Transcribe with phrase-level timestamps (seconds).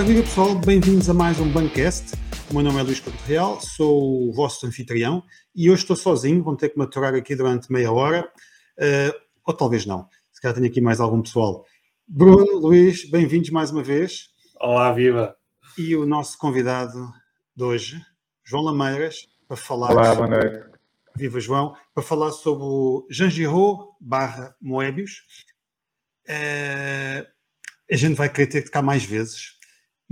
[0.00, 2.14] Ora, viva pessoal, bem-vindos a mais um Bancast.
[2.50, 5.22] O meu nome é Luís Couto Real, sou o vosso anfitrião
[5.54, 8.26] e hoje estou sozinho, vão ter que me aturar aqui durante meia hora,
[8.78, 11.66] uh, ou talvez não, se calhar tenho aqui mais algum pessoal.
[12.08, 14.30] Bruno, Luís, bem-vindos mais uma vez.
[14.58, 15.36] Olá, viva!
[15.76, 17.12] E o nosso convidado
[17.54, 18.00] de hoje,
[18.42, 19.90] João Lameiras, para falar.
[19.90, 20.64] Olá, boa noite.
[21.14, 25.24] Viva João, para falar sobre o Jean Giraud barra Moebius.
[26.26, 27.28] Uh,
[27.92, 29.59] a gente vai querer ter que cá mais vezes,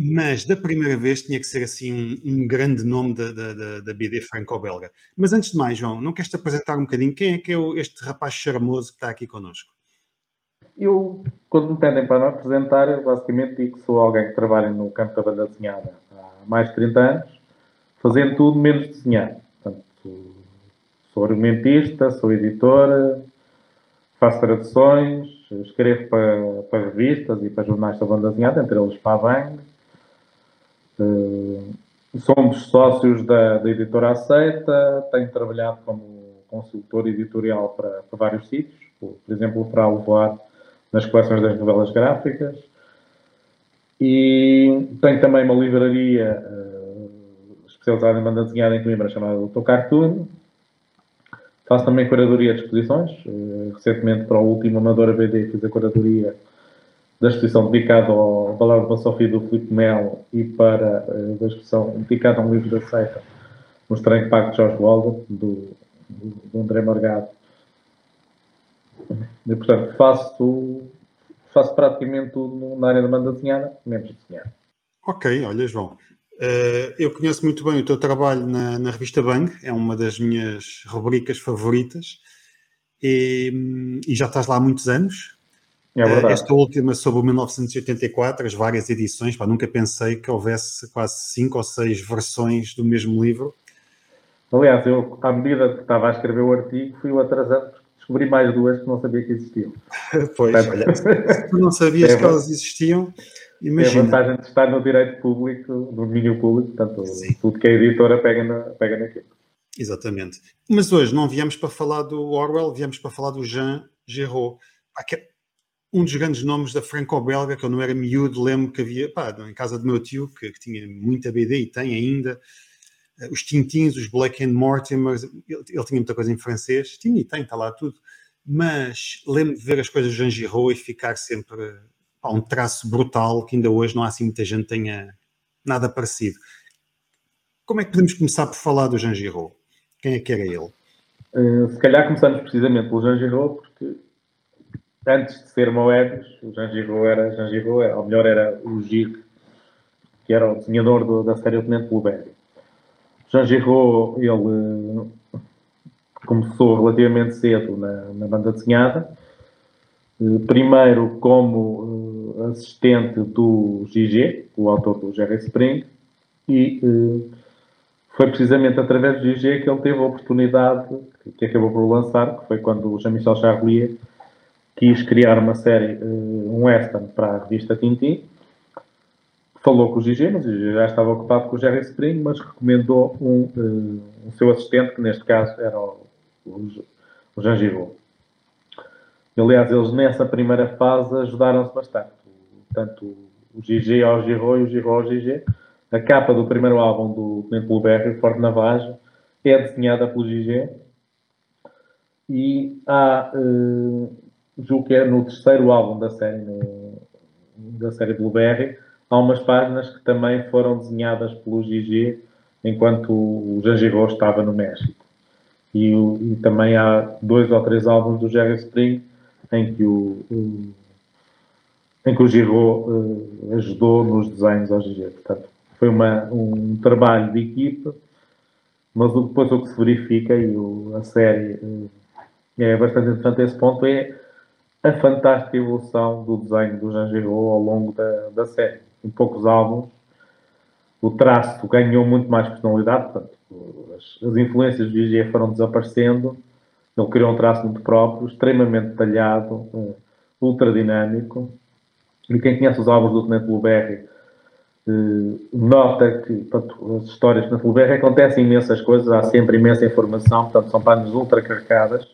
[0.01, 1.93] mas da primeira vez tinha que ser assim
[2.25, 4.93] um, um grande nome da, da, da BD franco-belga.
[5.17, 7.13] Mas antes de mais, João, não queres te apresentar um bocadinho?
[7.13, 9.73] Quem é que é este rapaz charmoso que está aqui connosco?
[10.79, 14.71] Eu, quando me pedem para me apresentar, eu basicamente digo que sou alguém que trabalha
[14.71, 17.41] no campo da banda desenhada há mais de 30 anos,
[18.01, 19.37] fazendo tudo menos desenhar.
[19.61, 20.35] Portanto,
[21.13, 23.21] sou argumentista, sou editora,
[24.21, 29.15] faço traduções, escrevo para, para revistas e para jornais da banda desenhada, entre eles para
[29.15, 29.69] a Bang.
[30.99, 31.73] Uh,
[32.19, 36.03] somos sócios da, da editora Aceita, tenho trabalhado como
[36.49, 40.39] consultor editorial para, para vários sítios, por, por exemplo, para levar
[40.93, 42.57] nas coleções das novelas gráficas.
[44.01, 47.11] E tenho também uma livraria uh,
[47.67, 50.27] especializada em banda desenhada em Coimbra chamada Doutor Cartoon,
[51.69, 53.11] Faço também curadoria de exposições.
[53.27, 56.35] Eh, recentemente, para o último Amadora BD, fiz a curadoria
[57.21, 61.91] da exposição dedicada ao Valor da Sofia do Filipe Melo e para eh, a exposição
[61.99, 63.23] dedicada a um livro da seita,
[63.89, 65.77] O Estranho Impacto de Jorge Waldo, do,
[66.09, 67.29] do André Morgado.
[69.47, 70.83] E, portanto, faço,
[71.53, 74.53] faço praticamente tudo na área da banda desenhada, menos desenhar.
[75.07, 75.97] Ok, olha, João.
[76.35, 80.21] Uh, eu conheço muito bem o teu trabalho na, na, revista Bang, é uma das
[80.21, 82.21] minhas rubricas favoritas
[83.03, 85.38] e, e já estás lá há muitos anos.
[86.03, 86.35] É verdade.
[86.35, 91.59] Esta última sobre o 1984, as várias edições, pá, nunca pensei que houvesse quase cinco
[91.59, 93.55] ou seis versões do mesmo livro.
[94.53, 98.31] Aliás, eu, à medida que estava a escrever o artigo, fui o atrasado porque descobri
[98.31, 99.73] mais duas que não sabia que existiam.
[100.37, 101.03] pois, olha, se
[101.51, 103.13] tu não sabias é, que elas existiam,
[103.61, 103.97] Imagina.
[103.97, 107.35] É a vantagem de estar no direito público, no domínio público, portanto, Sim.
[107.41, 109.27] tudo que a editora pega, na, pega naquilo.
[109.79, 110.41] Exatamente.
[110.69, 114.59] Mas hoje não viemos para falar do Orwell, viemos para falar do Jean Giraud.
[115.93, 119.35] Um dos grandes nomes da franco-belga, que eu não era miúdo, lembro que havia, pá,
[119.49, 122.39] em casa do meu tio, que, que tinha muita BD e tem ainda,
[123.21, 127.21] eh, os Tintins, os Black and Mortimer, ele, ele, tinha muita coisa em francês, tinha
[127.21, 127.97] e tem, está lá tudo.
[128.47, 131.57] Mas lembro de ver as coisas de Jean Giraud e ficar sempre
[132.21, 135.15] pá, um traço brutal que ainda hoje não há assim muita gente tenha
[135.65, 136.39] nada parecido.
[137.67, 139.53] Como é que podemos começar por falar do Jean Giraud?
[140.01, 140.73] Quem é que era ele?
[141.35, 143.97] Uh, se calhar começamos precisamente pelo Jean Giraud, porque
[145.09, 149.25] antes de ser Moebius, o Jean Giraud era Jean Giraud, ou melhor, era o Gir,
[150.25, 152.33] que era o desenhador do, da série Tenente Blueberry.
[153.31, 155.39] Jean Giraud, ele eh,
[156.27, 159.11] começou relativamente cedo na, na banda desenhada,
[160.21, 165.85] eh, primeiro como uh, assistente do GG, o autor do Jerry Spring,
[166.49, 166.81] e
[168.11, 170.89] foi precisamente através do GG que ele teve a oportunidade,
[171.37, 173.91] que acabou por lançar, que foi quando o Jean-Michel Charlier
[174.79, 178.25] quis criar uma série, uh, um western para a revista Tintin.
[179.61, 184.01] Falou com o GG, mas já estava ocupado com o Jerry Spring, mas recomendou um,
[184.25, 186.07] um seu assistente, que neste caso era o,
[186.47, 186.69] o,
[187.35, 187.91] o Jean Giraud.
[189.37, 192.11] Aliás, eles nessa primeira fase ajudaram-se bastante.
[192.73, 193.17] Tanto
[193.55, 195.45] o GG ao Giro e o Giro ao GG.
[195.91, 198.95] A capa do primeiro álbum do Tenente Blueberry, Forte Navage,
[199.45, 200.69] é desenhada pelo GG.
[202.29, 204.18] E há, uh,
[204.59, 206.95] julgo que é no terceiro álbum da série, no,
[207.57, 208.77] da série Blueberry,
[209.09, 212.19] há umas páginas que também foram desenhadas pelo GG
[212.65, 215.05] enquanto o Jean Giraud estava no México.
[215.75, 219.03] E, e, também há dois ou três álbuns do Jerry Spring
[219.53, 220.73] em que o, o
[222.07, 225.11] em que o Giraud uh, ajudou nos desenhos ao GG.
[225.11, 227.95] Portanto, foi uma, um trabalho de equipa,
[228.95, 231.91] mas depois o que se verifica, e o, a série uh,
[232.59, 234.15] é bastante interessante esse ponto, é
[234.83, 238.81] a fantástica evolução do desenho do Jean Giraud ao longo da, da série.
[239.05, 239.87] Em poucos álbuns,
[241.01, 243.31] o traço ganhou muito mais personalidade, portanto,
[243.97, 246.37] as, as influências do GG foram desaparecendo
[247.01, 249.69] ele criou um traço muito próprio, extremamente detalhado,
[250.41, 251.51] ultra dinâmico.
[252.29, 254.05] E quem conhece os álbuns do Tenente Blueberry
[254.87, 259.87] uh, nota que portanto, as histórias do Tenente Blueberry acontecem imensas coisas, há sempre imensa
[259.87, 262.07] informação, portanto, são páginas ultra carregadas,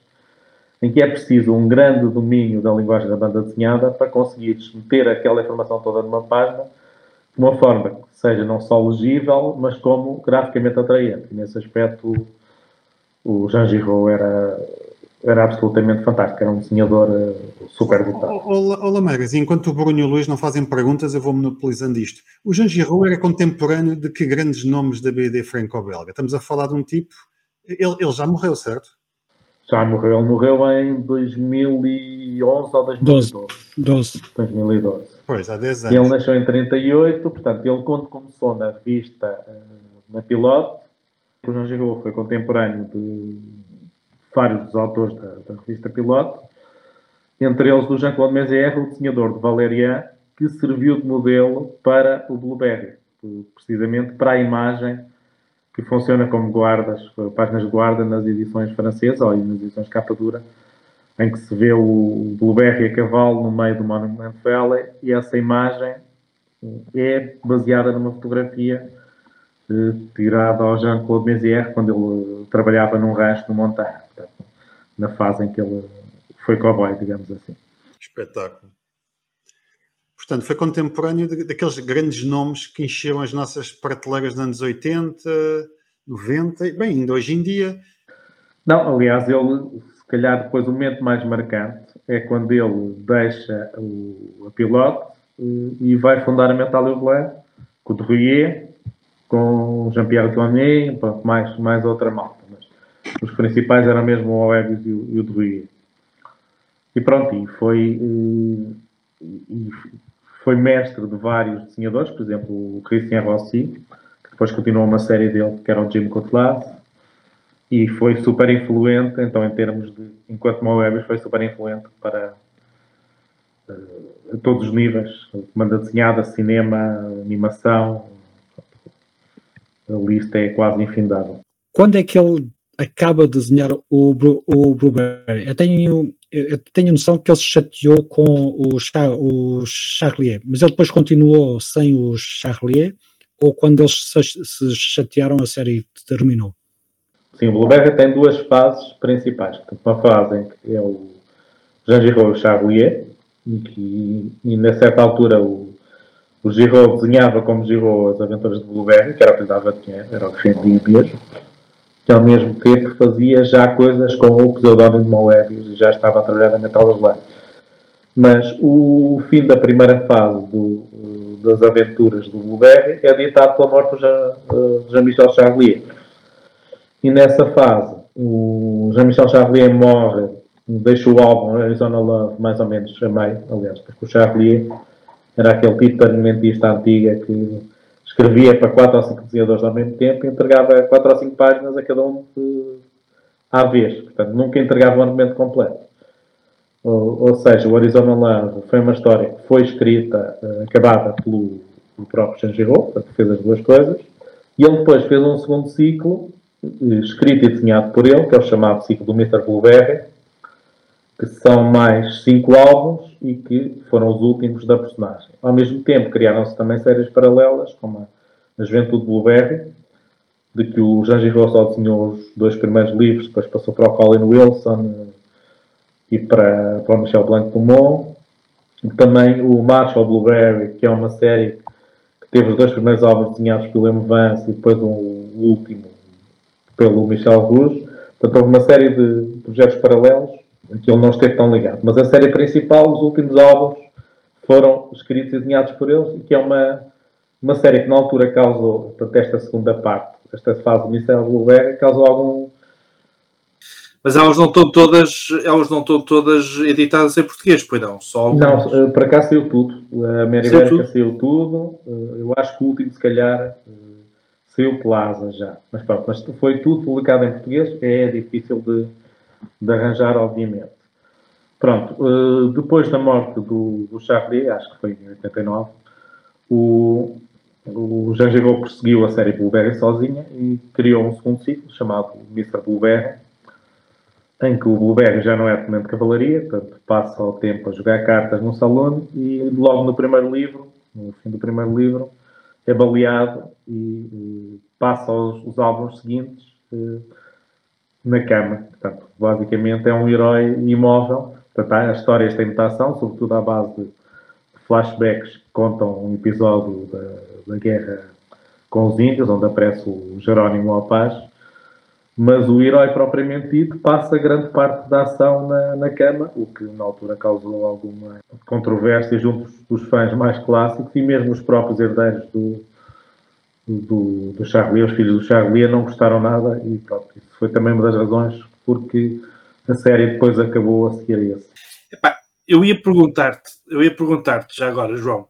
[0.85, 5.09] em que é preciso um grande domínio da linguagem da banda desenhada para conseguires meter
[5.09, 6.65] aquela informação toda numa página
[7.37, 11.27] uma forma que seja não só legível, mas como graficamente atraente.
[11.31, 12.15] E nesse aspecto,
[13.25, 14.61] o Jean Giraud era,
[15.25, 18.33] era absolutamente fantástico, era um desenhador uh, super dotado.
[18.47, 22.21] Olá, Magas, enquanto o Bruno e o Luís não fazem perguntas, eu vou monopolizando isto.
[22.45, 26.11] O Jean Giraud era contemporâneo de que grandes nomes da BD franco-belga?
[26.11, 27.15] Estamos a falar de um tipo...
[27.67, 28.91] Ele, ele já morreu, certo?
[29.71, 30.19] Já morreu.
[30.19, 33.33] Ele morreu em 2011 ou 2012.
[33.79, 34.23] 12.
[34.37, 35.07] 2012.
[35.27, 35.97] Pois, há 10 anos.
[35.97, 39.53] Ele nasceu em 38, portanto, ele quando começou na revista, eh,
[40.11, 40.85] na Pilote,
[41.47, 43.39] o Jean Giraud foi contemporâneo de
[44.35, 46.41] vários dos autores da, da revista Pilote,
[47.41, 50.05] entre eles do Jean-Claude Mézières, o desenhador de Valérian,
[50.37, 52.95] que serviu de modelo para o Blueberry,
[53.55, 55.01] precisamente para a imagem
[55.75, 57.03] que funciona como guardas,
[57.35, 60.43] páginas de guarda nas edições francesas ou nas edições capa dura,
[61.19, 65.37] em que se vê o Blueberry a cavalo no meio do Monument Valley e essa
[65.37, 65.95] imagem
[66.95, 68.91] é baseada numa fotografia
[69.71, 74.03] eh, tirada ao Jean-Claude Mézières quando ele trabalhava num rancho no Montanha,
[74.97, 75.85] na fase em que ele
[76.45, 77.57] foi cowboy, digamos assim.
[78.01, 78.74] Espetáculo.
[80.27, 85.21] Portanto, foi contemporâneo daqueles grandes nomes que encheram as nossas prateleiras nos anos 80,
[86.09, 87.79] 90, bem, ainda hoje em dia.
[88.65, 94.47] Não, aliás, ele, se calhar, depois o momento mais marcante é quando ele deixa o,
[94.47, 97.33] a pilote e vai fundar a Blair
[97.83, 98.71] com o Drouillet,
[99.29, 102.43] com Jean-Pierre Tourné, mais, mais outra malta.
[102.49, 102.67] Mas
[103.21, 105.69] os principais eram mesmo o Oebius e o, e o
[106.97, 107.79] E pronto, e foi.
[107.79, 108.77] E,
[109.21, 109.71] e
[110.45, 113.83] foi mestre de vários desenhadores, por exemplo, o Christian Rossi,
[114.23, 116.63] que depois continuou uma série dele, que era o Jim Cotlas,
[117.71, 120.13] e foi super influente, então, em termos de.
[120.29, 122.35] Enquanto Moebius foi super influente para
[123.69, 125.11] uh, todos os níveis:
[125.57, 126.77] banda desenhada, cinema,
[127.25, 128.07] animação.
[129.89, 131.41] A lista é quase infindável.
[131.73, 132.49] Quando é que ele
[132.79, 135.47] acaba de desenhar o, o Blueberry?
[135.47, 140.73] Eu tenho eu tenho noção que ele se chateou com o, o Charlier, mas ele
[140.73, 142.93] depois continuou sem o Charlier,
[143.41, 146.53] ou quando eles se, se chatearam a série terminou?
[147.39, 149.61] Sim, o Blueberry tem duas fases principais.
[149.85, 151.09] Uma fase em que é o
[151.87, 153.07] Jean Giraud Charlier,
[153.47, 155.73] e, e na certa altura o,
[156.43, 160.09] o Giraud desenhava como Giraud as aventuras de Blueberry, que era o que dava dinheiro,
[160.11, 161.21] era o que vendia mesmo
[162.05, 166.21] que ao mesmo tempo fazia já coisas com o pseudónimo de Moebius e já estava
[166.21, 167.19] a trabalhar na Metal Slug.
[168.15, 170.85] Mas o fim da primeira fase do,
[171.43, 175.83] das aventuras do Blueberry é ditado pela morte do Jean-Michel Charlier.
[177.03, 180.29] E nessa fase, o Jean-Michel Charlier morre,
[180.67, 184.67] deixa o álbum Arizona Love mais ou menos a meio, aliás, porque o Charlier
[185.37, 187.74] era aquele tipo de argumentista antiga que
[188.15, 191.77] escrevia para quatro ou cinco desenhadores ao mesmo tempo e entregava quatro ou cinco páginas
[191.77, 192.77] a cada um de,
[193.51, 194.03] à vez.
[194.05, 195.83] Portanto, nunca entregava o argumento completo.
[196.83, 201.61] Ou, ou, seja, o Arizona Love foi uma história que foi escrita, uh, acabada pelo,
[201.97, 204.01] pelo próprio Sanjiro, portanto, fez as duas coisas.
[204.57, 206.31] E ele depois fez um segundo ciclo,
[206.63, 209.43] uh, escrito e desenhado por ele, que é o chamado ciclo do Mr.
[209.43, 210.05] Blueberry,
[211.19, 215.31] que são mais cinco álbuns e que foram os últimos da personagem.
[215.41, 218.09] Ao mesmo tempo, criaram-se também séries paralelas, como
[218.59, 219.73] a Juventude Blueberry,
[220.55, 223.97] de que o Jean Giraud só desenhou os dois primeiros livros, depois passou para o
[223.97, 225.07] Colin Wilson
[226.11, 228.15] e para, para o Michel Blanc Dumont.
[228.97, 231.59] Também o Marshall Blueberry, que é uma série
[232.21, 234.01] que teve os dois primeiros álbuns desenhados pelo M.
[234.07, 235.85] Vance e depois um, o último
[236.77, 237.89] pelo Michel Rouge.
[238.19, 241.81] Portanto, houve uma série de projetos paralelos ele não esteve tão ligado.
[241.83, 243.85] Mas a série principal, os últimos álbuns,
[244.47, 246.81] foram escritos e desenhados por eles, e que é uma,
[247.43, 252.07] uma série que na altura causou, portanto, esta segunda parte, esta fase do Blueberry, causou
[252.07, 252.49] algum.
[254.03, 258.01] Mas elas não estão todas, elas não estão todas editadas em português, pois não?
[258.01, 258.71] Só algumas.
[258.71, 259.83] Não, eh, para cá saiu tudo.
[260.05, 260.87] A Mary saiu tudo.
[260.89, 261.75] saiu tudo.
[261.87, 263.71] Eh, eu acho que o último, se calhar, eh,
[264.49, 265.57] saiu Plaza já.
[265.73, 268.89] Mas pronto, mas foi tudo publicado em português, é difícil de
[269.61, 270.73] de arranjar, obviamente.
[271.59, 275.71] Pronto, uh, depois da morte do, do Charlie, acho que foi em 89,
[276.51, 277.17] o,
[277.67, 282.61] o Jean Giraud perseguiu a série Blueberry sozinha e criou um segundo ciclo chamado Mr.
[282.61, 283.19] Blueberry,
[284.43, 287.73] em que o Blueberry já não é tenente de cavalaria, portanto passa o tempo a
[287.73, 292.11] jogar cartas no salão e logo no primeiro livro, no fim do primeiro livro,
[292.67, 297.03] é baleado e, e passa os, os álbuns seguintes uh,
[298.05, 298.67] na cama.
[298.71, 301.35] Portanto, basicamente é um herói imóvel.
[301.55, 303.89] Portanto, as histórias têm mutação, sobretudo à base de
[304.67, 308.15] flashbacks que contam um episódio da, da guerra
[308.69, 311.15] com os índios, onde aparece o Jerónimo Alpaz,
[312.17, 316.65] mas o herói propriamente dito passa grande parte da ação na, na cama, o que
[316.65, 322.25] na altura causou alguma controvérsia junto dos fãs mais clássicos e mesmo os próprios herdeiros
[322.33, 322.65] do,
[323.67, 327.75] do, do Charlie, os filhos do Charlie, não gostaram nada e pronto, isso foi também
[327.75, 329.21] uma das razões porque
[329.69, 331.49] a série depois acabou a seguir a esse.
[331.93, 335.29] Epá, eu ia perguntar-te, eu ia perguntar-te já agora, João.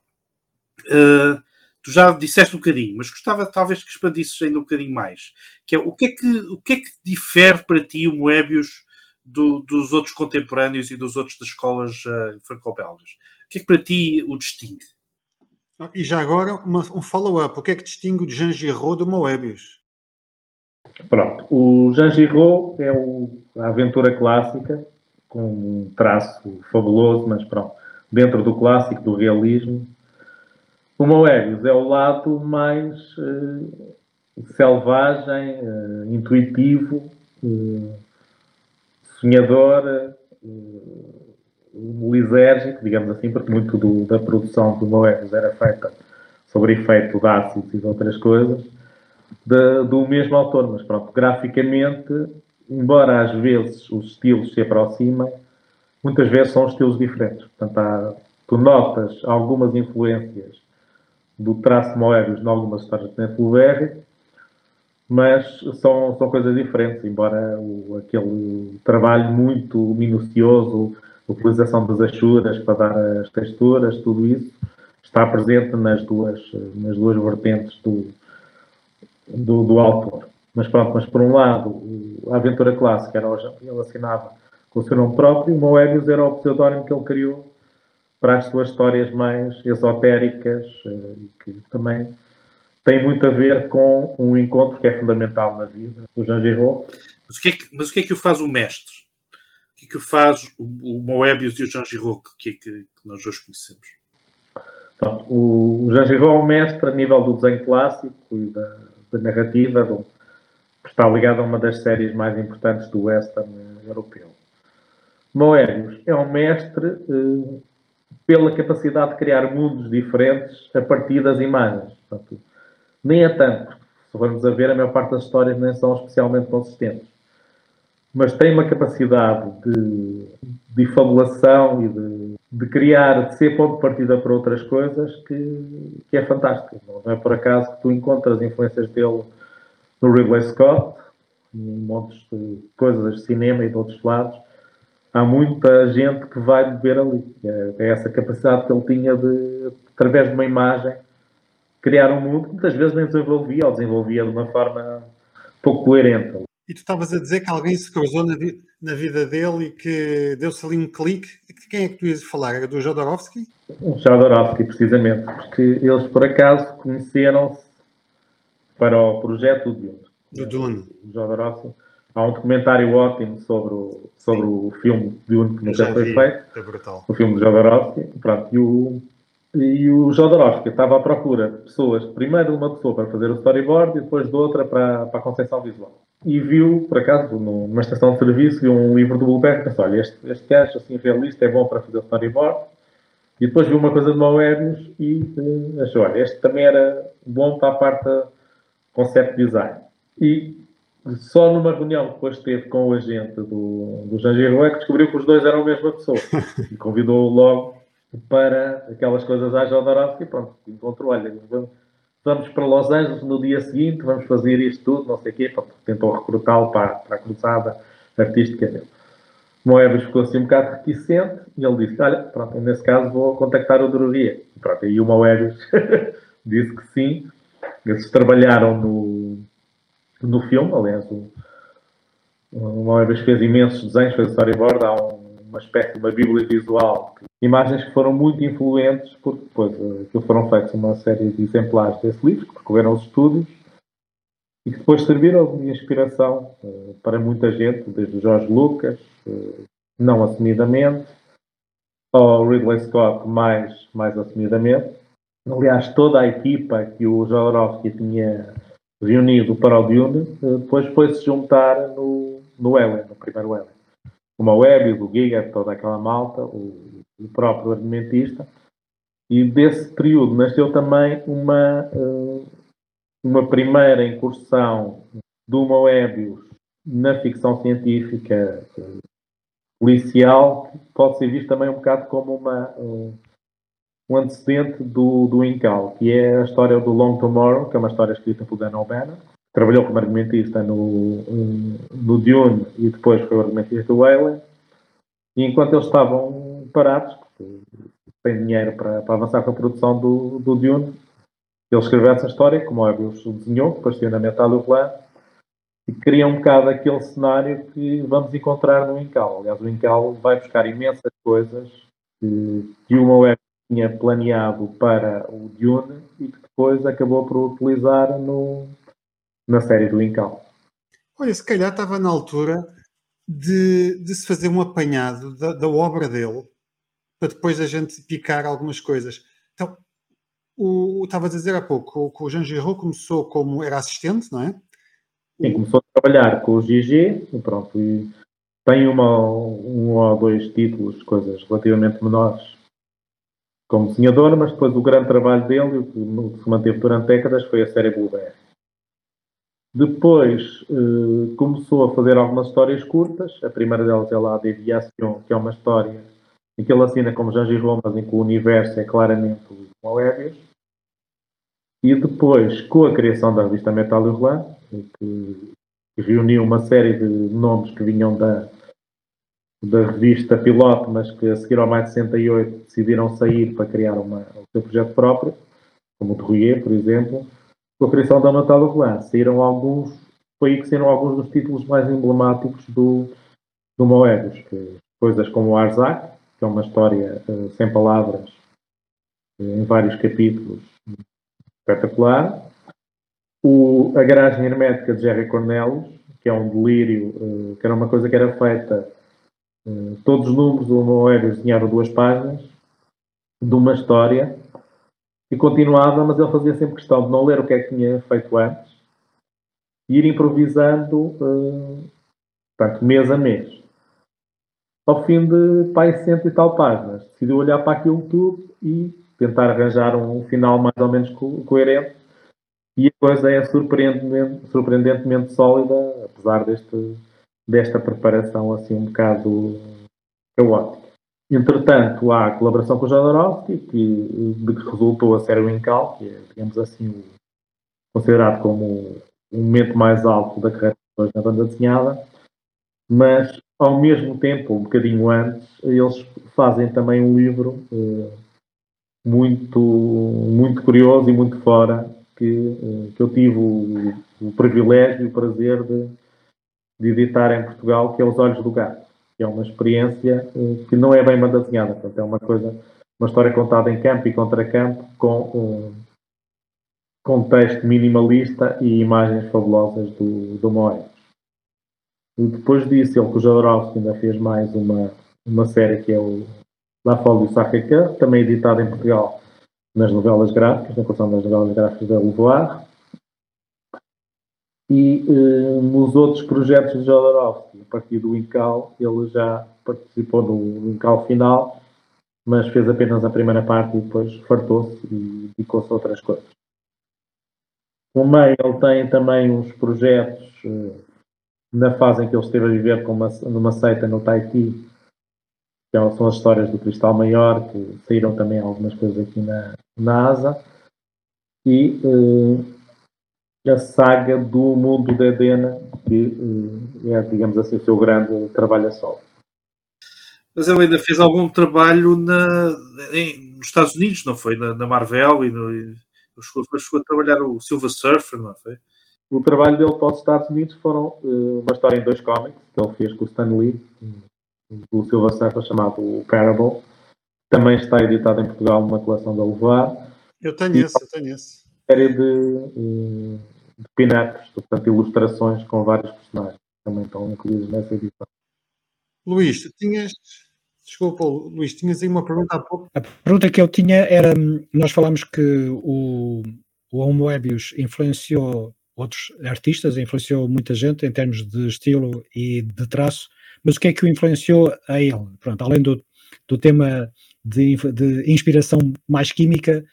[0.87, 1.43] Uh,
[1.83, 5.33] tu já disseste um bocadinho, mas gostava talvez que expandisses ainda um bocadinho mais.
[5.67, 8.85] Que é, o, que é que, o que é que difere para ti o Moebius
[9.25, 13.11] do, dos outros contemporâneos e dos outros das escolas uh, franco-belgas?
[13.47, 14.85] O que é que para ti o distingue?
[15.93, 17.59] E já agora uma, um follow-up.
[17.59, 19.83] O que é que distingue o Jean Giraud do Moebius?
[21.09, 21.47] Pronto.
[21.51, 24.85] O Jean Giraud é o, a aventura clássica,
[25.29, 27.73] com um traço fabuloso, mas pronto,
[28.11, 29.87] dentro do clássico, do realismo.
[30.97, 33.97] O Moebius é o lado mais uh,
[34.57, 37.11] selvagem, uh, intuitivo,
[37.43, 37.93] uh,
[39.21, 40.15] sonhador,
[41.75, 45.93] lisérgico, digamos assim, porque muito do, da produção do Moebius era feita
[46.47, 48.65] sobre efeito de ácidos e de outras coisas,
[49.45, 50.71] de, do mesmo autor.
[50.71, 52.13] Mas pronto, graficamente,
[52.69, 55.33] embora às vezes os estilos se aproximem,
[56.03, 57.47] muitas vezes são estilos diferentes.
[57.47, 58.15] Portanto, há,
[58.47, 60.63] tu notas algumas influências
[61.39, 64.05] do traço Moebius em algumas histórias de Neto
[65.09, 70.97] mas são, são coisas diferentes, embora o, aquele trabalho muito minucioso,
[71.29, 74.51] utilização das achuras para dar as texturas, tudo isso
[75.03, 76.41] está presente nas duas,
[76.75, 78.07] nas duas vertentes do,
[79.29, 80.29] do, do autor.
[80.55, 83.29] Mas pronto, mas por um lado, a aventura clássica era
[83.61, 84.33] ele assinava
[84.71, 87.55] com o seu nome próprio, o Moebius era o pseudónimo que ele criou
[88.21, 92.09] para as suas histórias mais esotéricas eh, e que também
[92.83, 96.87] tem muito a ver com um encontro que é fundamental na vida do Jean Giraud.
[97.29, 98.95] Mas o que é que, mas o que, é que o faz o mestre?
[99.73, 102.53] O que é que o faz o, o Moebius e o Jean Giraud que, é
[102.53, 103.87] que, que nós hoje conhecemos?
[104.99, 108.79] Pronto, o Jean Giraud é o mestre a nível do desenho clássico e da,
[109.15, 110.05] da narrativa, do,
[110.87, 113.51] está ligado a uma das séries mais importantes do western
[113.87, 114.29] europeu.
[115.33, 117.59] Moebius é um mestre eh,
[118.27, 121.93] pela capacidade de criar mundos diferentes a partir das imagens.
[122.09, 122.41] Portanto,
[123.03, 123.73] nem é tanto,
[124.13, 127.09] se formos a ver, a maior parte das histórias nem são especialmente consistentes.
[128.15, 130.29] Mas tem uma capacidade de,
[130.71, 132.24] de fabulação e de,
[132.55, 136.81] de, criar, de ser ponto de partida para outras coisas que, que é fantástico.
[137.05, 139.23] Não é por acaso que tu encontras influências dele
[140.01, 140.97] no Ridley Scott,
[141.53, 144.39] em montes de coisas de cinema e de outros lados.
[145.13, 147.25] Há muita gente que vai beber ali.
[147.45, 150.95] É, é essa capacidade que ele tinha de, através de uma imagem,
[151.83, 155.03] criar um mundo que muitas vezes nem desenvolvia ou desenvolvia de uma forma
[155.61, 156.39] pouco coerente.
[156.69, 159.71] E tu estavas a dizer que alguém se cruzou na, vi na vida dele e
[159.71, 161.29] que deu-se ali um clique.
[161.71, 162.55] Quem é que tu ias falar?
[162.55, 163.47] Era do Jodorowsky?
[163.81, 167.63] O Jodorowsky, precisamente, porque eles por acaso conheceram-se
[168.79, 169.99] para o projeto do Dune.
[170.33, 170.89] Do Dune.
[171.05, 171.69] O Jodorowsky.
[172.15, 176.45] Há um documentário ótimo sobre o, sobre o filme Dune que nunca foi feito.
[176.57, 177.05] É brutal.
[177.07, 178.03] O filme de Jodorowsky.
[178.21, 179.03] Pronto, e o,
[179.55, 183.35] e o Jodorowsky estava à procura de pessoas, primeiro de uma pessoa para fazer o
[183.35, 186.03] storyboard e depois de outra para, para a concepção visual.
[186.25, 189.85] E viu, por acaso, numa estação de serviço, viu um livro do Blueberry e pensou,
[189.85, 192.59] olha, este, este gajo assim realista é bom para fazer o storyboard.
[193.41, 197.59] E depois viu uma coisa de Moebius e uh, achou, olha, este também era bom
[197.59, 198.23] para a parte de
[198.93, 199.81] concept design.
[200.21, 200.57] E
[201.17, 204.79] só numa reunião que depois teve com o agente do, do Jean Giroux é que
[204.79, 206.19] descobriu que os dois eram a mesma pessoa.
[206.73, 207.84] E convidou-o logo
[208.29, 211.33] para aquelas coisas à Jodorowsky, pronto, encontrou, olha,
[212.25, 215.49] vamos para Los Angeles no dia seguinte, vamos fazer isto tudo, não sei o quê,
[215.49, 217.77] pronto, tentou recrutá-lo para, para a cruzada
[218.17, 218.87] artística dele.
[219.65, 223.83] Moebius ficou assim um bocado reticente e ele disse, olha, pronto, nesse caso vou contactar
[223.83, 224.43] o Druria.
[224.55, 225.59] E pronto, aí o Moebius
[226.45, 227.29] disse que sim,
[227.85, 229.39] eles trabalharam no,
[230.23, 231.31] no filme, aliás, o,
[232.53, 237.15] o Moebius fez imensos desenhos, fez storyboard, há um uma espécie de uma bíblia visual.
[237.45, 242.25] Imagens que foram muito influentes, porque depois uh, foram feitos uma série de exemplares desse
[242.25, 243.47] livro, que percorreram os estudos,
[244.67, 249.65] e que depois serviram de inspiração uh, para muita gente, desde o Jorge Lucas, uh,
[250.01, 251.07] não assumidamente,
[252.15, 254.95] ao Ridley Scott mais, mais assumidamente.
[255.47, 258.55] Aliás, toda a equipa que o Jodorowsky tinha
[259.03, 263.75] reunido para o Dune, depois foi-se juntar no, no Ellen, no primeiro Ellen
[264.41, 266.84] a Web, o Giga, toda aquela malta, o,
[267.21, 268.47] o próprio argumentista,
[269.31, 272.47] E desse período nasceu também uma, uh,
[273.25, 275.05] uma primeira incursão
[275.49, 276.45] do Moebius
[276.87, 278.99] na ficção científica uh,
[279.81, 283.15] policial, que pode ser visto também um bocado como uma, uh,
[284.11, 287.89] um antecedente do, do Incal, que é a história do Long Tomorrow, que é uma
[287.89, 289.17] história escrita por Dan O'Bannon,
[289.55, 291.23] trabalhou como argumentista no,
[291.93, 294.43] no Dune e depois foi argumentista do Alien.
[295.37, 297.45] E enquanto eles estavam parados, porque
[298.23, 300.95] têm dinheiro para, para avançar com a produção do, do Dune,
[301.71, 304.93] ele escreveu essa história, como o Moebius desenhou, depois saiu na Metal Plan,
[305.89, 309.41] e cria um bocado aquele cenário que vamos encontrar no Incal.
[309.41, 311.71] Aliás, o Incal vai buscar imensas coisas
[312.21, 318.19] que, que o Moebius tinha planeado para o Dune e que depois acabou por utilizar
[318.19, 318.69] no,
[319.49, 320.45] na série do Incal.
[321.19, 322.67] Olha, se calhar estava na altura
[323.29, 326.47] de, de se fazer um apanhado da, da, obra dele
[327.25, 329.25] para depois a gente picar algumas coisas.
[329.55, 329.77] Então,
[330.57, 334.43] o, estava a dizer há pouco que o Jean Giraud começou como era assistente, não
[334.43, 334.55] é?
[335.41, 338.11] Sim, começou a trabalhar com o GG e pronto, e
[338.67, 342.55] tem uma, um ou dois títulos, coisas relativamente menores
[343.67, 347.63] como desenhador, mas depois o grande trabalho dele, o que se manteve durante décadas, foi
[347.63, 348.33] a série Blueberry.
[349.75, 353.43] Depois eh, começou a fazer algumas histórias curtas.
[353.43, 356.05] A primeira delas é lá a Deviation, que é uma história
[356.59, 360.37] em que ele assina como Jean Romas, em que o universo é claramente o Moebius.
[361.83, 365.53] E depois, com a criação da revista Metal Hurlant, que,
[365.97, 368.49] reuniu uma série de nomes que vinham da,
[369.65, 373.93] da revista piloto, mas que a seguir ao mais de 68 decidiram sair para criar
[373.93, 375.35] uma, o seu projeto próprio,
[376.01, 377.25] como o de Rouillet, por exemplo
[377.79, 379.03] com a criação da Natal do Roland.
[379.03, 379.95] Saíram alguns,
[380.39, 383.09] foi aí que saíram alguns dos títulos mais emblemáticos do,
[383.79, 384.43] do Moebius,
[385.01, 386.14] coisas como o Arzak,
[386.45, 388.29] é uma história uh, sem palavras,
[389.41, 390.63] uh, em vários capítulos,
[391.61, 392.47] espetacular.
[393.43, 395.85] O, a Garagem Hermética de Jerry Cornelis,
[396.21, 398.93] que é um delírio, uh, que era uma coisa que era feita,
[400.05, 402.43] todos os números do Moebius desenharam duas páginas,
[403.43, 404.39] de uma história,
[405.33, 407.99] e continuava, mas ele fazia sempre questão de não ler o que é que tinha
[408.03, 408.77] feito antes
[409.89, 411.17] e ir improvisando,
[412.59, 413.64] portanto, mês a mês.
[414.87, 419.51] Ao fim de pai, cento e tal páginas, decidiu olhar para aquilo tudo e tentar
[419.51, 421.97] arranjar um final mais ou menos co coerente.
[422.77, 426.97] E a coisa é surpreendentemente, surpreendentemente sólida, apesar deste,
[427.49, 429.61] desta preparação assim um bocado
[430.37, 430.85] caótica.
[431.31, 436.09] Entretanto, há a colaboração com o Jodorowsky, que, de que resultou a série Wincal, que
[436.09, 437.03] é, digamos assim,
[437.95, 439.01] considerado como
[439.33, 440.77] o momento mais alto da carreira
[441.15, 442.07] na banda desenhada,
[442.91, 448.11] mas ao mesmo tempo, um bocadinho antes, eles fazem também um livro eh,
[449.07, 455.09] muito, muito curioso e muito fora, que, eh, que eu tive o, o privilégio e
[455.09, 455.89] o prazer de,
[456.81, 458.85] de editar em Portugal, que é Os Olhos do Gato
[459.17, 462.55] que é uma experiência uh, que não é bem banda desenhada, portanto é uma coisa,
[462.99, 465.75] uma história contada em campo e contra campo com um
[467.05, 470.94] contexto minimalista e imagens fabulosas do, do Moedas.
[472.17, 474.93] Depois disso, ele com o Jodorowsky ainda fez mais uma,
[475.27, 476.25] uma série que é o
[476.85, 479.21] La Folie Sacré-Cœur, também editada em Portugal
[479.75, 482.65] nas novelas gráficas, na coleção das novelas gráficas da Levoar,
[484.71, 490.71] e uh, nos outros projetos de Jodorowsky, a partir do Incal, ele já participou no
[490.71, 491.61] Incal final,
[492.27, 496.25] mas fez apenas a primeira parte e depois fartou-se e dedicou-se a outras coisas.
[497.95, 500.84] No meio, ele tem também uns projetos uh,
[501.55, 504.53] na fase em que ele esteve a viver uma, numa seita no Tahiti,
[505.71, 509.55] que é são as histórias do Cristal Maior, que saíram também algumas coisas aqui na,
[509.79, 510.45] na ASA.
[511.47, 512.45] E uh,
[513.49, 516.17] a saga do mundo de Edena, que
[516.87, 519.01] eh, é, digamos assim, o seu grande trabalho a solo.
[520.35, 522.57] Mas ele ainda fez algum trabalho na,
[522.93, 524.37] em, nos Estados Unidos, não foi?
[524.37, 525.75] Na, na Marvel e no,
[526.23, 528.57] chegou, chegou a trabalhar o Silver Surfer, não foi?
[529.11, 532.61] O trabalho dele para os Estados Unidos foram uh, uma história em dois cómics que
[532.61, 533.61] ele fez com o Stan Lee,
[534.71, 536.63] do Silver Surfer, chamado o Parable.
[537.31, 539.93] Também está editado em Portugal numa coleção da Levar.
[540.21, 541.45] Eu tenho e, esse, eu tenho esse.
[541.71, 543.19] Série de uh,
[543.59, 548.07] de pin-ups, portanto, ilustrações com vários personagens também estão incluídos nessa edição.
[549.07, 549.93] Luís, tinhas.
[550.65, 552.69] Desculpa, Luís, tinhas aí uma pergunta há pouco.
[552.75, 554.15] A pergunta que eu tinha era:
[554.53, 556.23] nós falámos que o,
[556.73, 562.67] o Homo Ebius influenciou outros artistas, influenciou muita gente em termos de estilo e de
[562.69, 563.09] traço,
[563.43, 565.07] mas o que é que o influenciou a ele?
[565.21, 565.83] Pronto, além do,
[566.29, 566.91] do tema
[567.25, 568.59] de, de inspiração
[568.89, 569.65] mais química,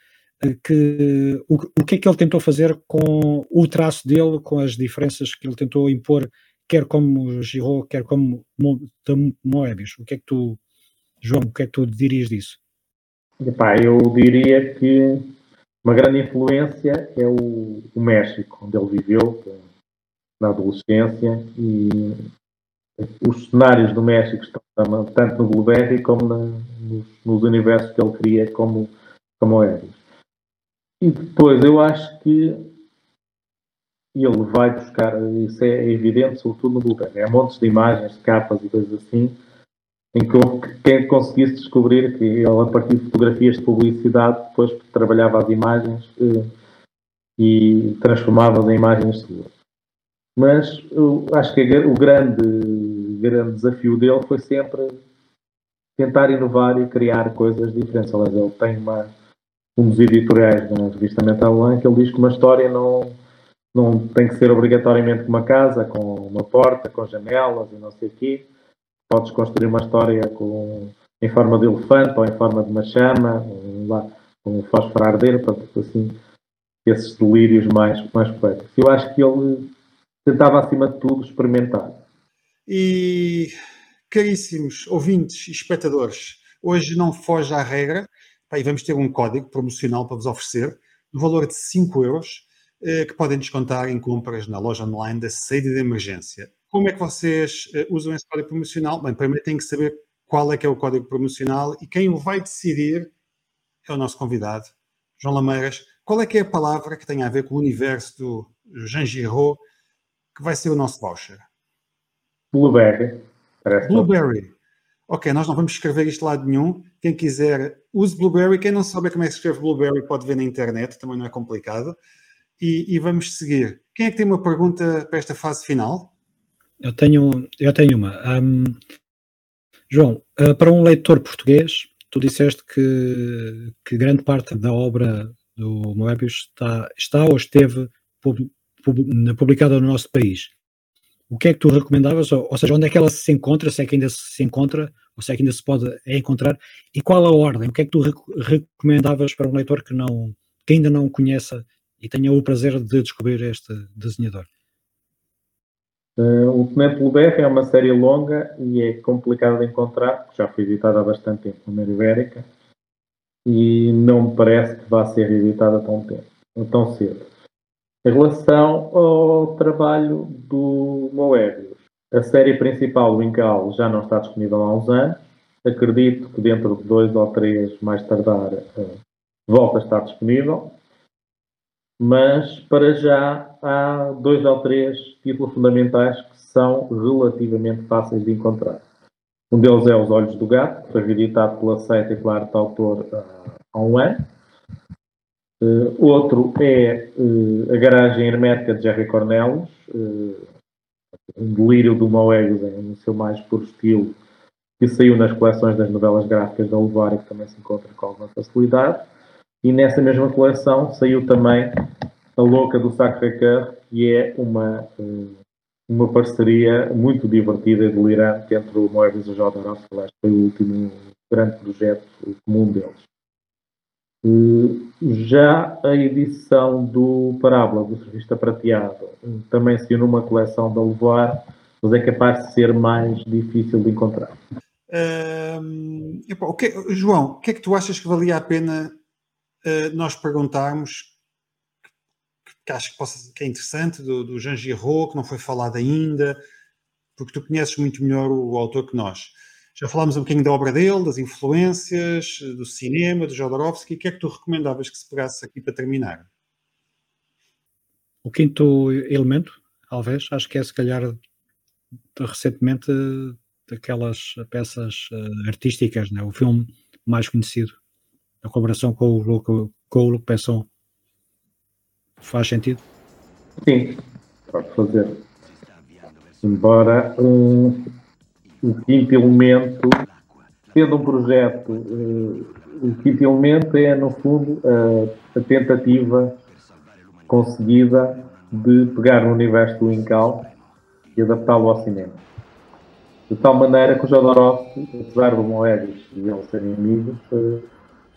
[0.64, 4.76] que, o, o que é que ele tentou fazer com o traço dele, com as
[4.76, 6.30] diferenças que ele tentou impor,
[6.68, 8.44] quer como Giraud, quer como
[9.44, 9.96] Moebius.
[10.00, 10.58] O que é que tu,
[11.22, 12.58] João, o que é que tu dirias disso?
[13.46, 15.20] Epá, eu diria que
[15.84, 19.44] uma grande influência é o, o México, onde ele viveu
[20.40, 22.16] na adolescência e
[23.28, 28.12] os cenários do México estão tanto no Blueberry como na, nos, nos, universos que ele
[28.12, 28.90] cria como,
[29.40, 29.90] como Eris.
[31.02, 32.56] E depois eu acho que
[34.16, 38.64] ele vai buscar, isso é evidente, sobretudo no Blueberry, há montes de imagens, de capas
[38.64, 39.36] e coisas assim,
[40.14, 45.40] em que quem conseguisse descobrir que ele, a partir de fotografias de publicidade, depois trabalhava
[45.40, 46.46] as imagens eh,
[47.40, 49.52] e transformava-as em imagens seguras.
[50.38, 52.42] Mas eu acho que o grande,
[53.20, 54.88] grande desafio dele foi sempre
[55.98, 58.14] tentar inovar e criar coisas diferentes.
[58.14, 59.10] Aliás, ele tem uma,
[59.78, 63.14] um dos editoriais na revista Metal que ele diz que uma história não,
[63.74, 68.10] não tem que ser obrigatoriamente uma casa, com uma porta, com janelas e não sei
[68.10, 68.46] o quê
[69.12, 70.90] podes construir uma história com,
[71.22, 73.46] em forma de elefante ou em forma de uma chama,
[74.42, 76.18] com um fósforo arder, portanto, assim,
[76.88, 78.72] esses delírios mais, mais poéticos.
[78.78, 79.70] Eu acho que ele
[80.26, 81.92] tentava, acima de tudo, experimentar.
[82.66, 83.50] E,
[84.10, 88.08] caríssimos ouvintes e espectadores, hoje não foge à regra,
[88.54, 90.80] e vamos ter um código promocional para vos oferecer,
[91.14, 92.46] no valor de 5 euros,
[92.82, 96.50] eh, que podem descontar em compras na loja online da saída de emergência.
[96.72, 99.02] Como é que vocês uh, usam esse código promocional?
[99.02, 99.94] Bem, primeiro têm que saber
[100.26, 103.12] qual é que é o código promocional e quem o vai decidir
[103.88, 104.66] é o nosso convidado,
[105.22, 105.86] João Lameiras.
[106.06, 108.52] Qual é que é a palavra que tem a ver com o universo do
[108.88, 109.60] Jean Giraud
[110.36, 111.40] que vai ser o nosso voucher?
[112.54, 113.22] Blueberry.
[113.90, 114.54] Blueberry.
[115.08, 116.82] Ok, nós não vamos escrever isto de lado nenhum.
[117.02, 118.58] Quem quiser, use Blueberry.
[118.58, 121.26] Quem não sabe como é que se escreve Blueberry pode ver na internet, também não
[121.26, 121.94] é complicado.
[122.62, 123.82] E, e vamos seguir.
[123.94, 126.11] Quem é que tem uma pergunta para esta fase final?
[126.82, 128.40] Eu tenho, eu tenho uma.
[128.40, 128.64] Um,
[129.90, 135.94] João, uh, para um leitor português, tu disseste que, que grande parte da obra do
[135.96, 137.88] Moebius está, está ou esteve
[138.20, 138.40] pub,
[138.84, 138.98] pub,
[139.38, 140.50] publicada no nosso país.
[141.30, 142.32] O que é que tu recomendavas?
[142.32, 143.70] Ou, ou, seja, onde é que ela se encontra?
[143.70, 144.92] Se é que ainda se encontra?
[145.16, 146.58] Ou se é que ainda se pode encontrar?
[146.96, 147.70] E qual a ordem?
[147.70, 148.02] O que é que tu
[148.38, 151.66] recomendavas para um leitor que, não, que ainda não conheça
[152.00, 154.46] e tenha o prazer de descobrir este desenhador?
[156.18, 160.48] Uh, o Tenente BR é uma série longa e é complicado de encontrar, porque já
[160.48, 162.44] foi editada há bastante tempo na Ibérica
[163.48, 166.26] e não me parece que vá ser editada tão, tempo,
[166.70, 167.26] tão cedo.
[168.06, 171.78] Em relação ao trabalho do Moebius,
[172.14, 175.18] a série principal, o Incal, já não está disponível há uns anos.
[175.66, 179.00] Acredito que dentro de dois ou três, mais tardar, uh,
[179.48, 180.72] volta a estar disponível
[182.02, 188.82] mas para já há dois ou três títulos fundamentais que são relativamente fáceis de encontrar.
[189.52, 192.58] Um deles é Os Olhos do Gato, que foi reeditado pela Seita e pela arte
[192.58, 194.18] autor uh, há um ano.
[195.62, 202.96] Uh, outro é uh, A Garagem Hermética de Jerry Cornelis, um delírio do Moebius no
[202.96, 204.16] seu mais puro estilo,
[204.80, 208.06] que saiu nas coleções das novelas gráficas da Levar e que também se encontra com
[208.08, 209.11] alguma facilidade.
[209.64, 211.72] E nessa mesma coleção saiu também
[212.36, 214.88] A Louca do Sacré-Cœur, que é uma,
[215.88, 220.44] uma parceria muito divertida e delirante entre o Moebius e o Jodorowsky, que foi o
[220.44, 220.92] último
[221.32, 222.08] grande projeto
[222.46, 223.12] comum deles.
[225.02, 229.10] Já a edição do Parábola, do Serviço Prateado,
[229.50, 231.44] também saiu numa coleção da Levar,
[231.82, 234.32] mas é capaz de ser mais difícil de encontrar.
[234.90, 238.92] Uh, okay, João, o que é que tu achas que valia a pena
[239.66, 241.12] uh, nós perguntarmos
[242.66, 245.78] que, acho que, possa, que, é interessante do, do Jean Giraud, que não foi falado
[245.78, 246.42] ainda,
[247.16, 249.32] porque tu conheces muito melhor o, autor que nós.
[249.76, 253.96] Já falámos um bocadinho da obra dele, das influências, do cinema, do Jodorowsky.
[253.96, 256.30] O que é que tu recomendavas que se pegasse aqui para terminar?
[258.24, 259.52] O quinto elemento,
[259.90, 261.02] talvez, acho que é se calhar
[262.20, 262.92] recentemente
[263.68, 266.22] daquelas peças uh, artísticas, né?
[266.22, 266.68] o filme
[267.06, 267.81] mais conhecido
[268.44, 270.66] a colaboração com o Luke, com o Luke Besson
[272.18, 272.82] faz sentido?
[273.68, 273.98] Sim,
[274.52, 275.08] pode fazer.
[276.44, 277.84] Embora um,
[278.64, 279.90] o quinto elemento,
[280.74, 282.46] sendo um projeto, uh,
[282.82, 286.36] o quinto elemento é, no fundo, a, a tentativa
[287.28, 288.20] conseguida
[288.52, 290.46] de pegar no universo do Incal
[291.16, 292.14] e adaptá-lo ao cinema.
[293.30, 297.62] De tal maneira que o Jodorowsky, apesar do Moebius e eles serem amigos, uh,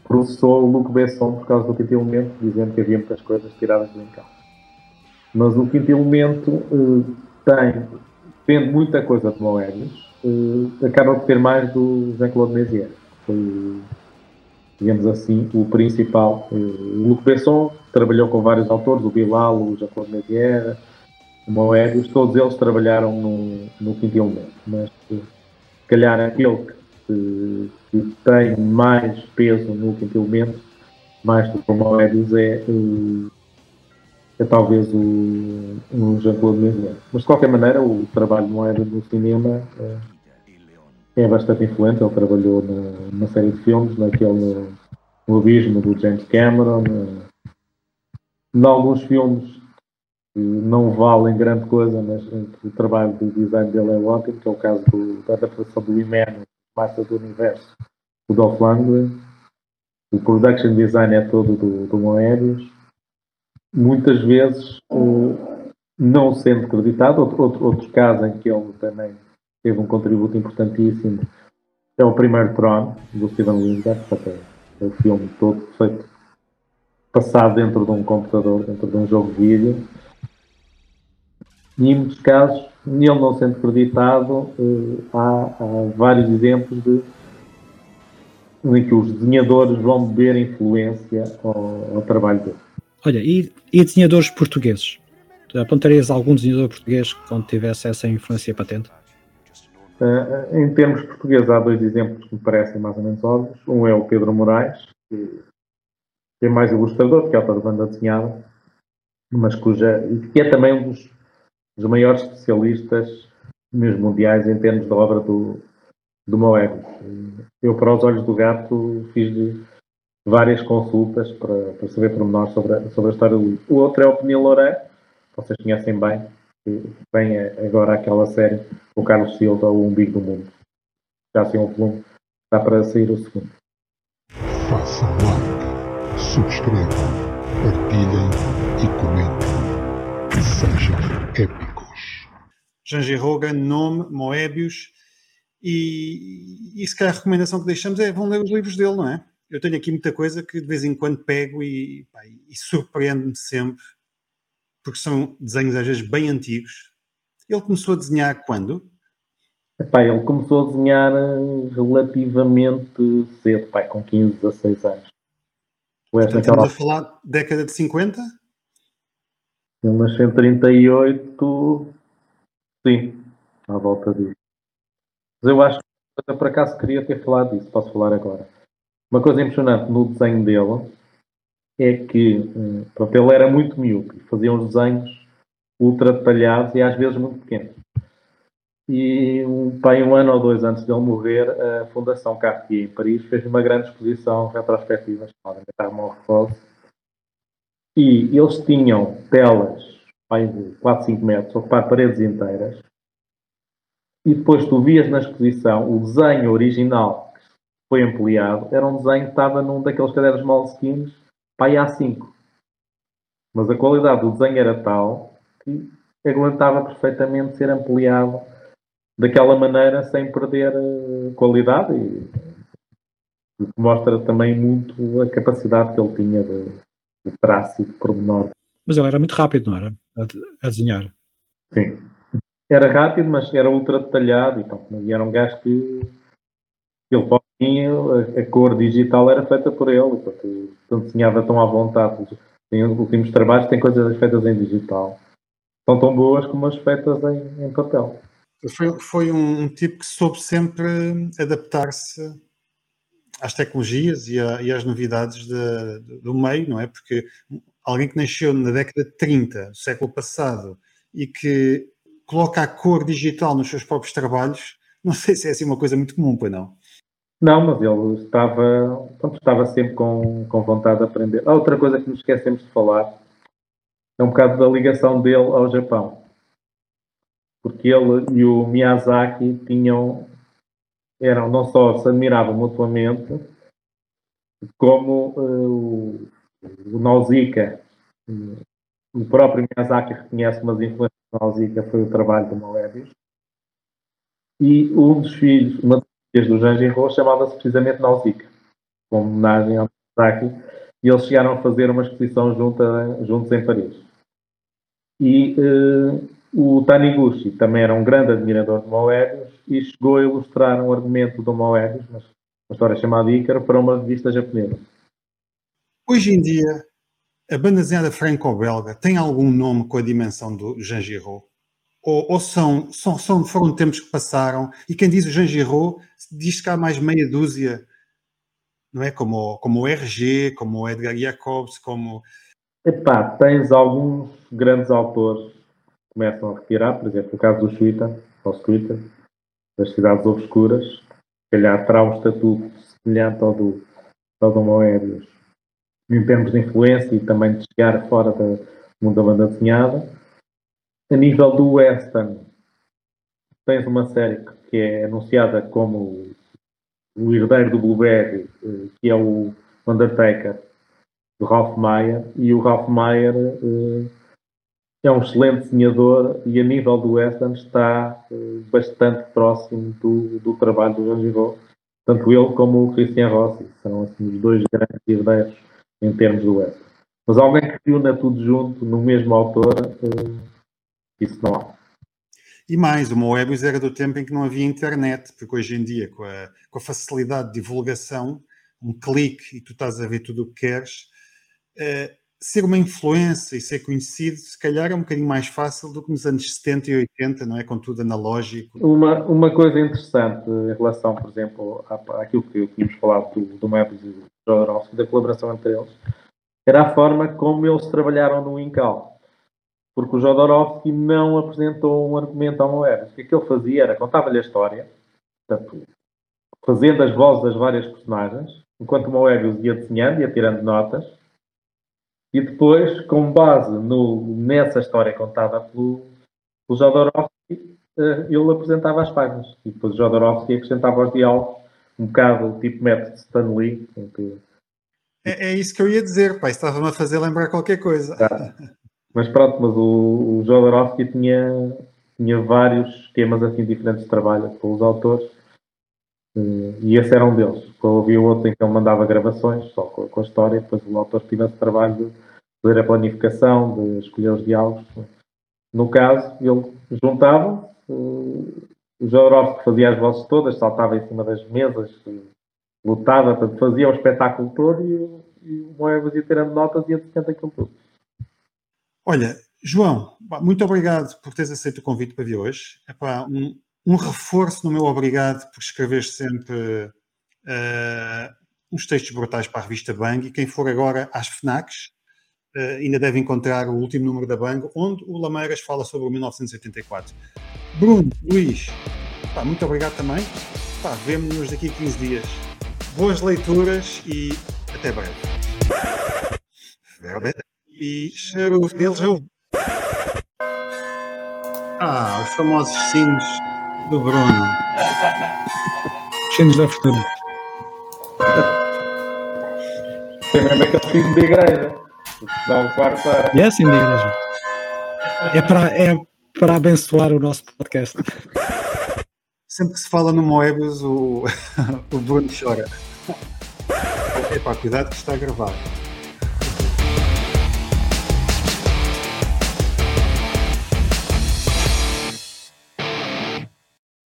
[0.06, 3.90] processou o Luc Besson por causa do quinto elemento, dizendo que havia muitas coisas tiradas
[3.90, 4.30] do encalço.
[5.34, 7.04] Mas o quinto elemento uh,
[7.44, 7.82] tem,
[8.46, 12.92] tendo muita coisa de Moebius, uh, acaba por ter mais do Jean-Claude Mézières.
[13.26, 13.80] Foi,
[14.78, 16.48] digamos assim, o principal.
[16.52, 20.76] Uh, o Luc Besson trabalhou com vários autores, o Bilal, o Jean-Claude Mézières,
[21.48, 24.52] o Moebius, todos eles trabalharam no, no quinto elemento.
[24.66, 25.20] Mas, se
[25.88, 26.72] calhar, aquele que,
[27.06, 27.70] que,
[28.24, 30.58] tem mais peso no quinto elemento,
[31.22, 32.64] mais do que o Moebius, é,
[34.38, 36.96] é talvez o, o Jean-Claude Mézières.
[37.12, 39.62] Mas, de qualquer maneira, o trabalho de Moebius no cinema
[41.16, 42.02] é, é bastante influente.
[42.02, 44.66] Ele trabalhou numa série de filmes, naquele
[45.26, 46.84] no Abismo do James Cameron,
[48.54, 49.44] em alguns filmes
[50.34, 52.22] que não valem grande coisa, mas
[52.62, 55.98] o trabalho do design dele é ótimo, que é o caso do, da adaptação do
[55.98, 56.42] Imeno,
[56.76, 57.76] Massa do Universo,
[58.28, 59.20] o Dolph Lundgren.
[60.12, 62.70] O production design é todo do, do Moebius.
[63.74, 64.78] Muitas vezes,
[65.98, 69.16] não sendo creditado, outro, outro, outro caso em que ele também
[69.62, 71.20] teve um contributo importantíssimo
[71.96, 74.00] é o primeiro Tron, do Steven Lindbergh,
[74.80, 76.04] é o filme todo feito,
[77.12, 79.88] passado dentro de um computador, dentro de um jogo de vídeo.
[81.78, 87.00] E em muitos casos, nele não sendo acreditado, eh, há, há, vários exemplos de
[88.64, 92.56] em que os desenhadores vão beber influência ao, ao trabalho dele.
[93.04, 94.98] Olha, e, e desenhadores portugueses?
[95.54, 98.90] Apontarias algum desenhador português que tivesse essa influência patente?
[100.00, 103.58] Uh, em termos portugueses, há dois exemplos que me parecem mais ou menos óbvios.
[103.68, 105.42] Um é o Pedro Moraes, que
[106.42, 108.44] é mais ilustrador, que é autor de banda desenhada,
[109.32, 111.08] mas cuja, que é também um dos,
[111.76, 113.28] dos maiores especialistas
[113.72, 115.60] mesmo mundiais em termos da obra do,
[116.26, 116.84] do Moebius.
[117.62, 119.56] Eu, para os olhos do gato, fiz
[120.26, 123.64] várias consultas para, para saber pormenores sobre a, sobre a história do livro.
[123.68, 124.86] O outro é o Penil Loré,
[125.36, 126.26] vocês conhecem bem,
[127.12, 128.60] vem agora aquela série,
[128.94, 130.46] o Carlos Silva, o Umbigo do Mundo.
[131.34, 132.04] Já tem um volume,
[132.44, 133.50] está para sair o segundo.
[134.70, 136.88] Façam like, subscrevam,
[137.62, 138.30] partilhem
[138.82, 139.53] e comentem.
[140.42, 140.96] Sejam
[141.36, 142.28] épicos.
[142.84, 144.92] Janji Rogan, nome, Moebius.
[145.62, 149.08] E, e se calhar a recomendação que deixamos é vão ler os livros dele, não
[149.08, 149.24] é?
[149.50, 152.06] Eu tenho aqui muita coisa que de vez em quando pego e,
[152.48, 153.82] e surpreende-me sempre
[154.84, 156.92] porque são desenhos às vezes bem antigos.
[157.48, 158.90] Ele começou a desenhar quando?
[159.80, 165.08] Epá, ele começou a desenhar eh, relativamente cedo, pai, com 15, 16 anos.
[166.12, 168.20] Portanto, estamos a falar década de 50?
[169.84, 171.86] Ele nasceu em 38,
[172.86, 173.22] sim,
[173.68, 174.32] à volta disso.
[175.42, 178.48] Mas eu acho que por acaso queria ter falado disso, posso falar agora.
[179.12, 180.90] Uma coisa impressionante no desenho dele
[181.78, 185.26] é que hum, pronto, ele era muito miúdo, fazia uns desenhos
[185.78, 187.74] ultra detalhados e às vezes muito pequenos.
[188.88, 192.88] E um, pai, um ano ou dois antes de ele morrer, a Fundação Cartier em
[192.88, 196.73] Paris fez uma grande exposição retrospectiva chamada Metamorfose.
[197.96, 199.84] E eles tinham telas
[200.28, 202.78] pai, de 4, 5 metros, ocupar paredes inteiras.
[204.26, 207.40] E depois tu vias na exposição o desenho original que
[207.88, 211.14] foi ampliado, era um desenho que estava num daqueles cadernos moleskines
[211.56, 212.26] pai A5.
[213.54, 215.88] Mas a qualidade do desenho era tal que
[216.26, 218.40] aguentava perfeitamente ser ampliado
[219.18, 222.30] daquela maneira sem perder eh, qualidade e,
[223.62, 226.83] e mostra também muito a capacidade que ele tinha de,
[227.24, 228.50] de traço e de pormenor.
[228.86, 229.94] Mas ele era muito rápido, não era?
[230.16, 230.22] A,
[230.66, 231.12] a desenhar.
[231.72, 231.98] Sim.
[232.70, 236.00] Era rápido, mas era ultra detalhado e, então, e era um gajo que
[237.10, 237.28] ele
[238.36, 242.26] a, a cor digital era feita por ele, porque não desenhava tão à vontade.
[242.70, 245.18] Tem os últimos trabalhos têm coisas feitas em digital.
[245.88, 248.18] São tão boas como as feitas em, em papel.
[248.74, 250.84] Foi, foi um, tipo que soube sempre
[251.38, 252.40] adaptar-se
[253.40, 256.86] às tecnologias e, a, e às novidades de, do meio, não é?
[256.86, 257.24] Porque
[257.84, 260.78] alguém que nasceu na década de 30 do século passado
[261.12, 261.86] e que
[262.26, 265.96] coloca a cor digital nos seus próprios trabalhos, não sei se é assim uma coisa
[265.96, 266.76] muito comum, pois não?
[267.40, 271.42] Não, mas ele estava, pronto, estava sempre com, com vontade de aprender.
[271.44, 273.12] Ah, outra coisa que nos esquecemos de falar
[274.18, 276.22] é um bocado da ligação dele ao Japão.
[277.62, 280.26] Porque ele e o Miyazaki tinham,
[281.20, 283.40] eram, não só se admiravam mutuamente,
[284.78, 286.28] como uh, o,
[286.92, 287.80] o Nausicaa,
[289.14, 293.10] o próprio Miyazaki reconhece umas influências do Nausicaa, foi o trabalho do Moebius.
[294.60, 298.48] E um dos filhos, uma das filhas do Jean Giraud, chamava-se precisamente Nausicaa,
[299.10, 300.46] como homenagem ao Saki,
[301.02, 303.94] e eles chegaram a fazer uma exposição junta, juntos em Paris.
[305.20, 310.80] E uh, o Taniguchi também era um grande admirador de Moebius e chegou a ilustrar
[310.80, 312.22] um argumento do Moebius, uma
[312.70, 314.78] história chamada Ícaro, para uma revista japonesa.
[316.08, 316.84] Hoje em dia,
[317.50, 321.42] a banda desenhada franco-belga tem algum nome com a dimensão do Jean Giraud?
[322.00, 325.96] Ou, ou são, são, são, foram tempos que passaram e quem diz o Jean Giraud
[326.30, 327.84] diz que há mais meia dúzia,
[328.92, 329.10] não é?
[329.10, 332.22] Como, como o RG, como o Edgar Jacobs, como...
[332.86, 335.53] Epá, tens alguns grandes autores
[336.14, 338.08] começam a retirar, por exemplo, o caso do Twitter,
[338.44, 338.98] ou Twitter,
[339.78, 342.70] das cidades obscuras, se calhar terá um estatuto
[343.02, 343.84] semelhante ao do,
[344.40, 345.34] ao do Moebius
[346.10, 348.64] em termos de influência e também de chegar fora do
[349.02, 350.06] mundo da banda desenhada.
[351.10, 352.40] A nível do western,
[353.66, 356.30] tens uma série que é anunciada como
[357.16, 359.54] o herdeiro do Blueberry, eh, que é o
[359.86, 360.60] Undertaker,
[361.40, 364.10] do Ralph Mayer, e o Ralph Mayer uh,
[365.06, 370.56] é um excelente desenhador e a nível do western está uh, bastante próximo do, do
[370.56, 371.58] trabalho do Jean Giraud.
[372.06, 375.54] Tanto ele como o Christian Rossi são assim, os dois grandes herdeiros
[376.00, 376.74] em termos do web.
[377.26, 380.40] Mas alguém que reúna tudo junto no mesmo autor, uh,
[381.20, 381.74] isso não há.
[382.68, 385.84] E mais, o Moebius era do tempo em que não havia internet, porque hoje em
[385.84, 388.42] dia, com a, com a facilidade de divulgação,
[388.82, 391.08] um clique e tu estás a ver tudo o que queres,
[391.78, 396.02] uh, ser uma influência e ser conhecido, se calhar é um bocadinho mais fácil do
[396.02, 397.64] que nos anos 70 e 80, não é?
[397.64, 398.78] Com tudo analógico.
[398.78, 404.02] Uma, uma coisa interessante em relação, por exemplo, àquilo que tínhamos falado do, do Moebius
[404.02, 405.88] e do Jodorowsky, da colaboração entre eles,
[406.68, 409.18] era a forma como eles trabalharam no Incal.
[409.96, 413.10] Porque o Jodorowsky não apresentou um argumento ao Moebius.
[413.10, 414.86] O que, é que ele fazia era contava-lhe a história,
[415.48, 415.82] portanto,
[416.62, 421.23] fazendo as vozes das várias personagens, enquanto o Moebius ia desenhando, ia tirando notas,
[422.34, 426.04] e depois, com base no, nessa história contada pelo,
[426.66, 429.56] pelo Jodorowsky, eh, ele apresentava as páginas.
[429.64, 431.62] E depois o Jodorowsky acrescentava os diálogos,
[431.96, 433.88] um bocado tipo método Stan Lee.
[434.16, 434.36] Que...
[435.24, 436.50] É, é, isso que eu ia dizer, pai.
[436.50, 438.16] Estava-me a fazer lembrar qualquer coisa.
[438.16, 438.52] Tá.
[439.14, 441.72] Mas pronto, mas o, o Jodorowsky tinha,
[442.16, 445.30] tinha vários esquemas assim diferentes de trabalho com os autores.
[446.36, 447.62] Eh, e esse era um deles.
[447.80, 450.98] Havia outro em que ele mandava gravações, só com, com a história, e depois o
[450.98, 452.23] autor tivesse trabalho de
[452.64, 454.86] fazer a planificação, de escolher os diálogos.
[455.70, 456.72] No caso, ele
[457.02, 458.62] juntava, o
[459.02, 461.94] Jodorowsky fazia as vozes todas, saltava em cima das mesas,
[462.82, 466.98] lutava, portanto, fazia o espetáculo todo e, e o Moebius ia tirando notas e ia
[466.98, 467.70] desenhando aquilo tudo.
[469.04, 472.78] Olha, João, muito obrigado por teres aceito o convite para vir hoje.
[472.88, 478.34] Epá, um, um reforço no meu obrigado por escrever sempre uh,
[478.72, 481.93] uns textos brutais para a revista Bang e quem for agora às FNACs uh,
[482.56, 487.14] ainda deve encontrar o último número da Bang, onde o Lameiras fala sobre o 1984.
[487.74, 488.68] Bruno, Luís,
[489.34, 490.24] pá, muito obrigado também.
[491.06, 492.24] Vemo-nos daqui a 15 dias.
[492.96, 494.32] Boas leituras e
[494.74, 495.14] até breve.
[497.68, 499.24] E cheiro deles é o.
[501.80, 503.24] Ah, os famosos sinos
[503.90, 504.44] do Bruno.
[506.36, 507.04] Sinos da fortuna.
[510.32, 511.83] Tem mesmo aquele sino de igreja.
[512.46, 513.38] Dá um quarto para.
[513.38, 514.14] É assim da igreja.
[515.34, 515.96] É para, é
[516.38, 517.96] para abençoar o nosso podcast.
[519.48, 521.24] Sempre que se fala no Moebius, o,
[521.92, 522.64] o Bruno chora.
[524.34, 525.54] Epá, cuidado que está gravado.